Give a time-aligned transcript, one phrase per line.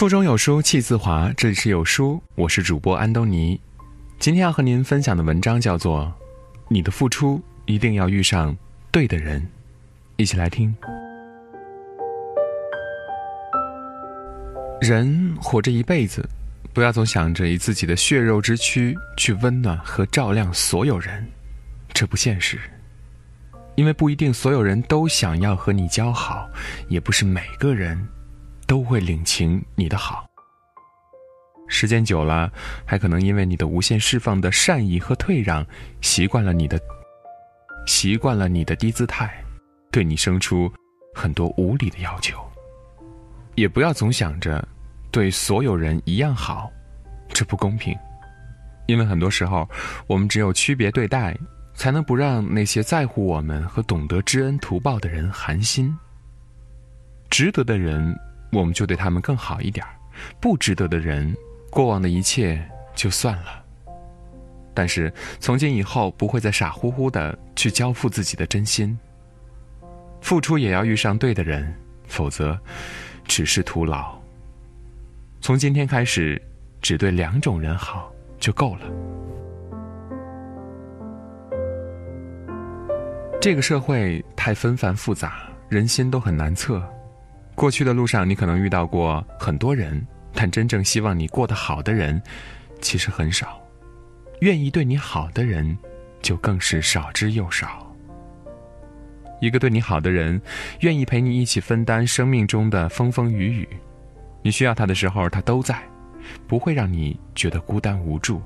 [0.00, 3.60] 腹中有书气自华，这里是有书，我是主播安东尼。
[4.18, 6.06] 今天要和您分享的文章叫做
[6.68, 8.56] 《你的付出一定要遇上
[8.90, 9.42] 对的人》，
[10.16, 10.74] 一起来听。
[14.80, 16.26] 人活着一辈子，
[16.72, 21.28] 不要总想着以自己的血肉之躯去温暖和照亮所有人，
[21.92, 22.58] 这不现实。
[23.74, 26.48] 因为不一定所有人都想要和你交好，
[26.88, 28.02] 也不是每个人。
[28.70, 30.24] 都会领情你的好。
[31.66, 32.48] 时间久了，
[32.84, 35.66] 还可能因为你的无限释放的善意和退让，
[36.00, 36.80] 习惯了你的，
[37.84, 39.42] 习惯了你的低姿态，
[39.90, 40.72] 对你生出
[41.12, 42.40] 很多无理的要求。
[43.56, 44.64] 也不要总想着
[45.10, 46.70] 对所有人一样好，
[47.30, 47.92] 这不公平。
[48.86, 49.68] 因为很多时候，
[50.06, 51.36] 我们只有区别对待，
[51.74, 55.92] 才能不让那些在乎我们和懂得知恩图报的人寒心。
[57.28, 58.16] 值得的人。
[58.50, 59.86] 我们就对他们更好一点
[60.40, 61.34] 不值得的人，
[61.70, 62.60] 过往的一切
[62.94, 63.64] 就算了。
[64.74, 68.98] 但是从今以后，不会再傻乎乎的去交付自己的真心。
[70.20, 71.74] 付出也要遇上对的人，
[72.06, 72.58] 否则
[73.24, 74.14] 只是徒劳。
[75.40, 76.40] 从今天开始，
[76.82, 78.82] 只对两种人好就够了。
[83.40, 86.82] 这个社会太纷繁复杂，人心都很难测。
[87.60, 92.18] 过去的路上，你可能遇到过很多人，但真正希望你过得好的人，
[92.80, 93.60] 其实很少。
[94.40, 95.76] 愿意对你好的人，
[96.22, 97.94] 就更是少之又少。
[99.42, 100.40] 一个对你好的人，
[100.80, 103.68] 愿意陪你一起分担生命中的风风雨雨，
[104.40, 105.78] 你需要他的时候，他都在，
[106.46, 108.40] 不会让你觉得孤单无助。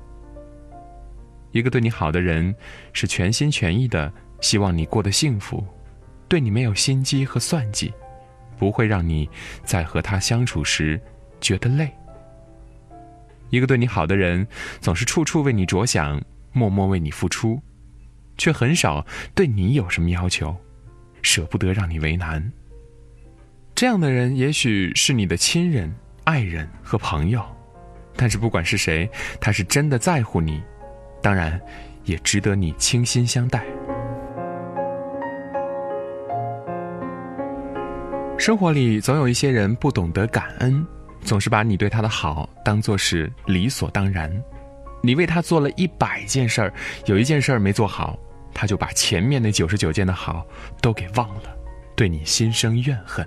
[1.51, 2.53] 一个对你好的人，
[2.91, 5.65] 是全心全意的希望你过得幸福，
[6.27, 7.93] 对你没有心机和算计。
[8.57, 9.29] 不会让你
[9.63, 10.99] 在和他相处时
[11.39, 11.91] 觉得累。
[13.49, 14.45] 一个对你好的人，
[14.81, 16.21] 总是处处为你着想，
[16.51, 17.61] 默默为你付出，
[18.37, 20.55] 却很少对你有什么要求，
[21.21, 22.51] 舍不得让你为难。
[23.75, 27.45] 这样的人也许是你的亲人、爱人和朋友，
[28.15, 30.61] 但是不管是谁，他是真的在乎你，
[31.21, 31.59] 当然
[32.03, 33.63] 也值得你倾心相待。
[38.37, 40.85] 生活里总有一些人不懂得感恩，
[41.21, 44.31] 总是把你对他的好当做是理所当然。
[45.01, 46.73] 你为他做了一百件事儿，
[47.05, 48.19] 有一件事儿没做好，
[48.53, 50.45] 他就把前面那九十九件的好
[50.81, 51.43] 都给忘了，
[51.95, 53.25] 对你心生怨恨。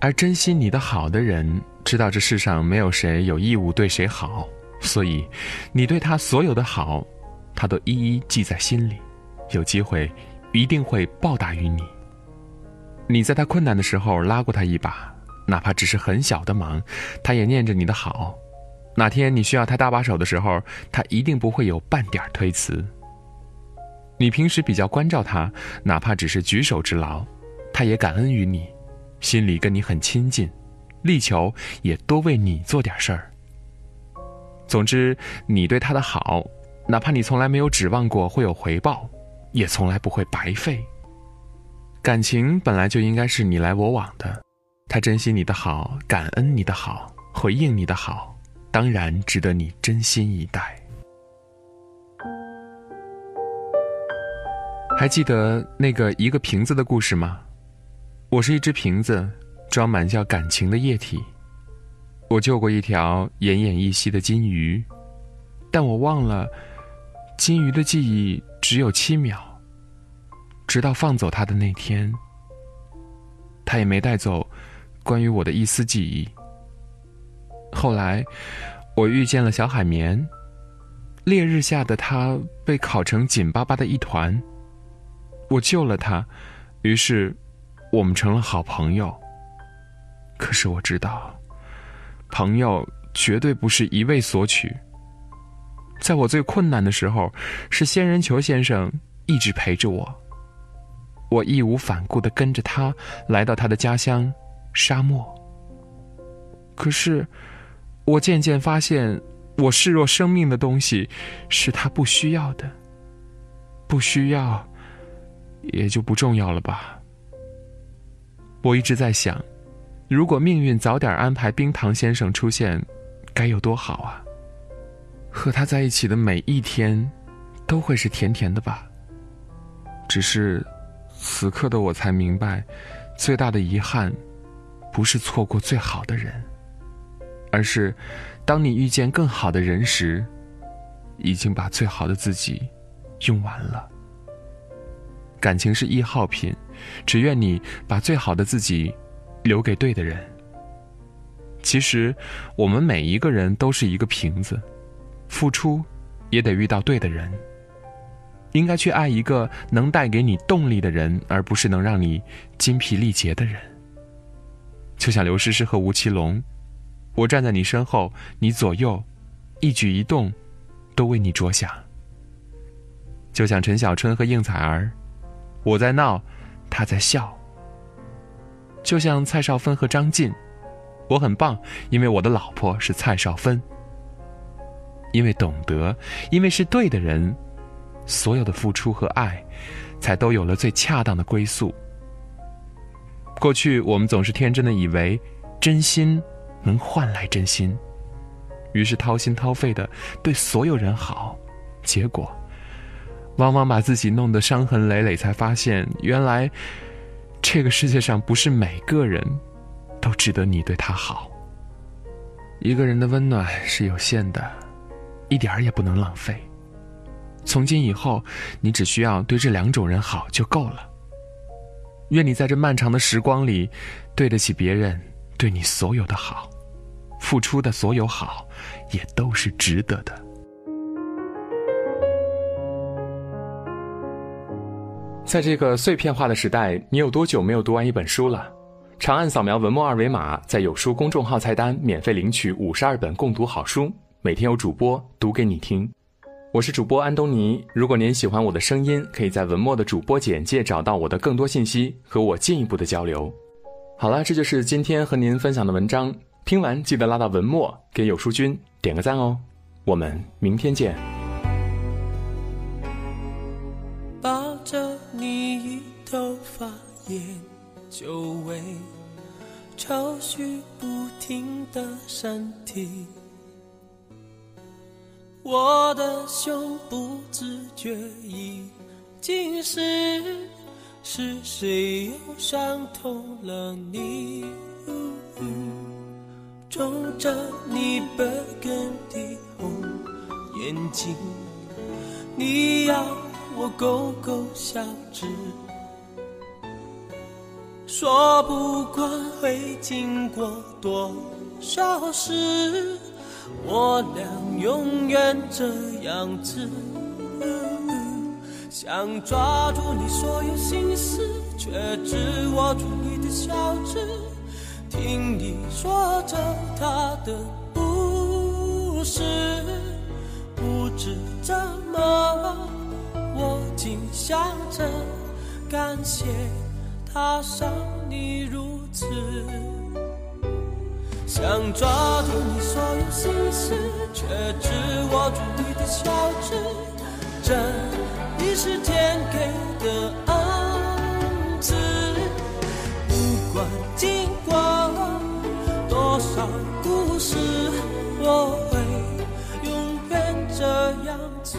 [0.00, 4.48] 而珍惜你的好的人，知道这世上没有谁有义务对谁好，
[4.80, 5.24] 所以
[5.70, 7.06] 你对他所有的好，
[7.54, 8.96] 他都一一记在心里，
[9.50, 10.10] 有机会
[10.52, 11.82] 一定会报答于你。
[13.10, 15.14] 你在他困难的时候拉过他一把，
[15.46, 16.80] 哪怕只是很小的忙，
[17.24, 18.34] 他也念着你的好。
[18.94, 20.60] 哪天你需要他搭把手的时候，
[20.92, 22.84] 他一定不会有半点推辞。
[24.18, 25.50] 你平时比较关照他，
[25.82, 27.24] 哪怕只是举手之劳，
[27.72, 28.66] 他也感恩于你，
[29.20, 30.50] 心里跟你很亲近，
[31.02, 33.30] 力求也多为你做点事儿。
[34.66, 35.16] 总之，
[35.46, 36.44] 你对他的好，
[36.86, 39.08] 哪怕你从来没有指望过会有回报，
[39.52, 40.84] 也从来不会白费。
[42.08, 44.42] 感情本来就应该是你来我往的，
[44.88, 48.34] 他珍惜你的好，感恩你的好，回应你的好，
[48.70, 50.74] 当然值得你真心以待。
[54.98, 57.40] 还记得那个一个瓶子的故事吗？
[58.30, 59.28] 我是一只瓶子，
[59.68, 61.22] 装满叫感情的液体。
[62.30, 64.82] 我救过一条奄奄一息的金鱼，
[65.70, 66.48] 但我忘了，
[67.36, 69.38] 金鱼的记忆只有七秒。
[70.68, 72.12] 直到放走他的那天，
[73.64, 74.46] 他也没带走
[75.02, 76.28] 关于我的一丝记忆。
[77.72, 78.22] 后来，
[78.94, 80.28] 我遇见了小海绵，
[81.24, 84.40] 烈日下的他被烤成紧巴巴的一团。
[85.48, 86.24] 我救了他，
[86.82, 87.34] 于是
[87.90, 89.12] 我们成了好朋友。
[90.36, 91.34] 可是我知道，
[92.30, 94.76] 朋友绝对不是一味索取。
[95.98, 97.32] 在我最困难的时候，
[97.70, 98.92] 是仙人球先生
[99.24, 100.14] 一直陪着我。
[101.28, 102.94] 我义无反顾的跟着他
[103.28, 104.32] 来到他的家乡，
[104.72, 105.26] 沙漠。
[106.74, 107.26] 可是，
[108.04, 109.20] 我渐渐发现，
[109.58, 111.08] 我视若生命的东西，
[111.48, 112.70] 是他不需要的。
[113.86, 114.66] 不需要，
[115.72, 116.98] 也就不重要了吧。
[118.62, 119.42] 我一直在想，
[120.08, 122.82] 如果命运早点安排冰糖先生出现，
[123.34, 124.22] 该有多好啊！
[125.30, 127.10] 和他在一起的每一天，
[127.66, 128.86] 都会是甜甜的吧。
[130.08, 130.64] 只是。
[131.20, 132.62] 此刻的我才明白，
[133.18, 134.12] 最大的遗憾，
[134.92, 136.32] 不是错过最好的人，
[137.50, 137.92] 而是
[138.44, 140.24] 当你遇见更好的人时，
[141.16, 142.68] 已经把最好的自己
[143.26, 143.86] 用完了。
[145.40, 146.54] 感情是易耗品，
[147.04, 148.94] 只愿你把最好的自己
[149.42, 150.16] 留给对的人。
[151.62, 152.14] 其实，
[152.56, 154.60] 我们每一个人都是一个瓶子，
[155.28, 155.84] 付出
[156.30, 157.30] 也得遇到对的人。
[158.52, 162.22] 应该去爱一个能带给你动力的人，而不是能让你
[162.56, 163.60] 筋疲力竭的人。
[164.96, 166.42] 就像刘诗诗和吴奇隆，
[167.14, 169.02] 我站在你身后，你左右，
[169.60, 170.32] 一举一动，
[170.94, 171.70] 都为你着想。
[173.32, 174.90] 就像陈小春和应采儿。
[175.64, 176.20] 我在闹，
[176.70, 177.36] 他在笑。
[178.82, 180.32] 就像蔡少芬和张晋，
[181.08, 181.58] 我很棒，
[181.90, 183.60] 因为我的老婆是蔡少芬。
[185.12, 185.94] 因为懂得，
[186.30, 187.34] 因为是对的人，
[188.08, 189.40] 所有的付出和爱，
[190.00, 191.72] 才都有了最恰当的归宿。
[193.38, 195.20] 过去我们总是天真的以为，
[195.60, 196.20] 真心
[196.62, 197.76] 能换来真心，
[198.72, 199.88] 于是掏心掏肺的
[200.22, 201.38] 对所有人好，
[201.84, 202.34] 结果。
[203.36, 206.50] 往往把自己弄得伤痕累累，才发现原来
[207.40, 209.22] 这个世界上不是每个人
[210.00, 211.30] 都值得你对他好。
[212.58, 214.44] 一个人的温暖是有限的，
[215.28, 216.34] 一点儿也不能浪费。
[217.48, 218.22] 从今以后，
[218.60, 220.86] 你只需要对这两种人好就够了。
[222.10, 223.70] 愿你在这漫长的时光里，
[224.14, 225.00] 对得起别人
[225.38, 226.50] 对你所有的好，
[227.22, 228.46] 付出的所有好，
[228.92, 230.14] 也都是值得的。
[235.24, 238.46] 在这个碎片化的时代，你有多久没有读完一本书了？
[238.98, 243.90] 长按扫描文末二维码，在有书公众号菜单免费领取五十二本共读好书，
[244.20, 245.90] 每天有主播读给你听。
[246.50, 247.62] 我是主播安东尼。
[247.74, 253.30] 如果您喜欢我的声音，可以在文末的主播简介找到我的更多信息，和我进一步的交流。
[253.98, 256.14] 好了，这就是今天和您分享的文章。
[256.46, 259.36] 听完记得拉到文末给有书君点个赞哦。
[259.84, 260.96] 我们明天见。
[264.22, 266.66] 抱着你一头发
[267.08, 267.20] 烟，
[267.90, 268.58] 酒味，
[269.76, 270.86] 愁绪不
[271.20, 273.06] 停的身体，
[275.50, 278.68] 我的胸不自觉已
[279.18, 279.80] 经是
[281.02, 284.44] 是谁又伤痛了你？
[286.68, 287.34] 冲着
[287.66, 288.30] 你本
[288.60, 289.72] 根的红
[290.60, 291.16] 眼睛，
[292.36, 293.02] 你要
[293.56, 295.26] 我勾勾小指。
[297.86, 301.10] 说不管会经过多
[301.58, 302.98] 少事，
[303.66, 304.24] 我俩
[304.58, 305.66] 永远这
[306.02, 306.68] 样子。
[308.70, 311.70] 想抓住你所有心思，却
[312.04, 313.98] 只握住你的小指。
[314.88, 316.36] 听你说着
[316.78, 317.36] 他的
[317.74, 319.22] 故事，
[320.54, 321.54] 不知怎
[321.92, 322.56] 么，
[323.34, 324.38] 我竟想
[324.70, 324.88] 着
[325.68, 326.24] 感谢。
[327.12, 327.68] 他伤
[328.08, 329.06] 你如此，
[331.28, 333.74] 想抓住你所有心思，
[334.14, 334.24] 却
[334.58, 334.70] 只
[335.12, 336.54] 握住你的小指。
[337.42, 337.54] 这
[338.42, 339.38] 已是天给
[339.84, 341.74] 的恩赐，
[343.08, 343.12] 不
[343.52, 344.56] 管经过
[345.86, 346.48] 多少
[346.82, 347.36] 故事，
[348.20, 348.78] 我会
[349.68, 349.70] 永
[350.08, 350.64] 远这
[351.06, 351.58] 样子。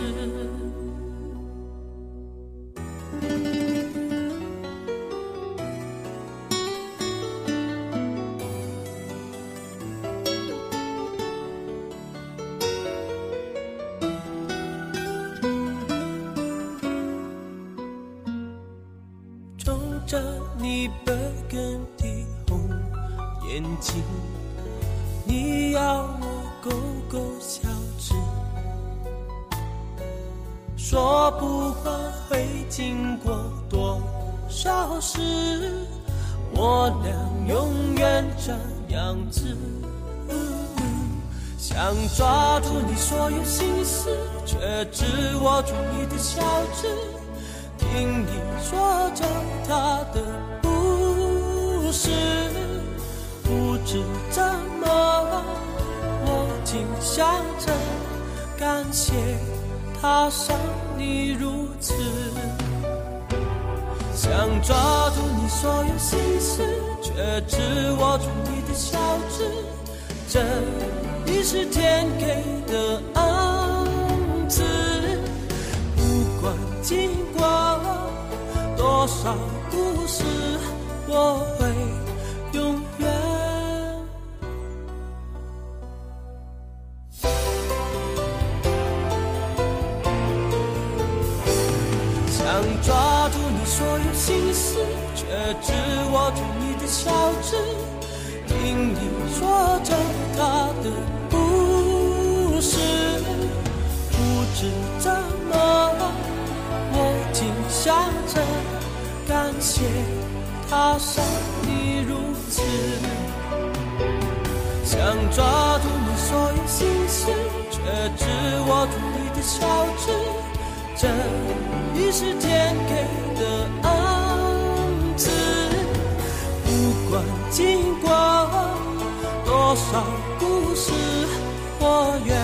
[30.81, 33.37] 说不完会经过
[33.69, 34.01] 多
[34.47, 35.19] 少事，
[36.55, 38.53] 我俩永远这
[38.95, 39.55] 样子。
[41.57, 41.77] 想
[42.15, 45.05] 抓住你所有心思，却只
[45.43, 46.41] 握住你的小
[46.73, 46.87] 指。
[47.77, 48.27] 听你
[48.63, 49.25] 说着
[49.67, 50.21] 他的
[50.63, 52.09] 故事，
[53.43, 54.41] 不知怎
[54.79, 54.87] 么，
[56.25, 57.27] 我竟想
[57.59, 57.73] 着
[58.57, 59.13] 感谢
[60.01, 60.57] 他伤
[60.97, 61.93] 你如此。
[64.13, 64.75] 想抓
[65.11, 66.63] 住你所有心思，
[67.01, 67.13] 却
[67.47, 67.57] 只
[67.99, 68.97] 握住你的小
[69.29, 69.45] 指，
[70.29, 70.41] 这
[71.31, 74.63] 已是天给的恩赐。
[75.95, 77.47] 不管经过。
[78.77, 79.35] 多少
[79.69, 80.23] 故事，
[81.07, 81.67] 我会
[92.69, 94.85] 想抓住你所有心事，
[95.15, 95.25] 却
[95.59, 95.73] 只
[96.11, 97.09] 握住你的小
[97.41, 97.55] 指，
[98.47, 98.99] 听你
[99.33, 99.95] 说着
[100.37, 100.91] 他的
[101.31, 102.77] 故事。
[104.11, 104.17] 不
[104.55, 105.11] 知怎
[105.49, 106.11] 么了，
[106.93, 106.95] 我
[107.33, 108.39] 竟想着
[109.27, 109.81] 感谢
[110.69, 111.25] 他伤
[111.63, 112.17] 你如
[112.51, 112.61] 此，
[114.85, 114.99] 想
[115.31, 117.25] 抓住你所有心事，
[117.71, 117.81] 却
[118.15, 118.25] 只
[118.69, 119.57] 握住你的小
[119.97, 120.48] 指。
[121.01, 121.07] 这
[121.95, 122.93] 一时间给
[123.39, 123.89] 的恩
[125.15, 125.29] 赐，
[126.65, 128.09] 不管经过
[129.45, 130.03] 多少
[130.37, 130.91] 故事，
[131.79, 132.35] 我愿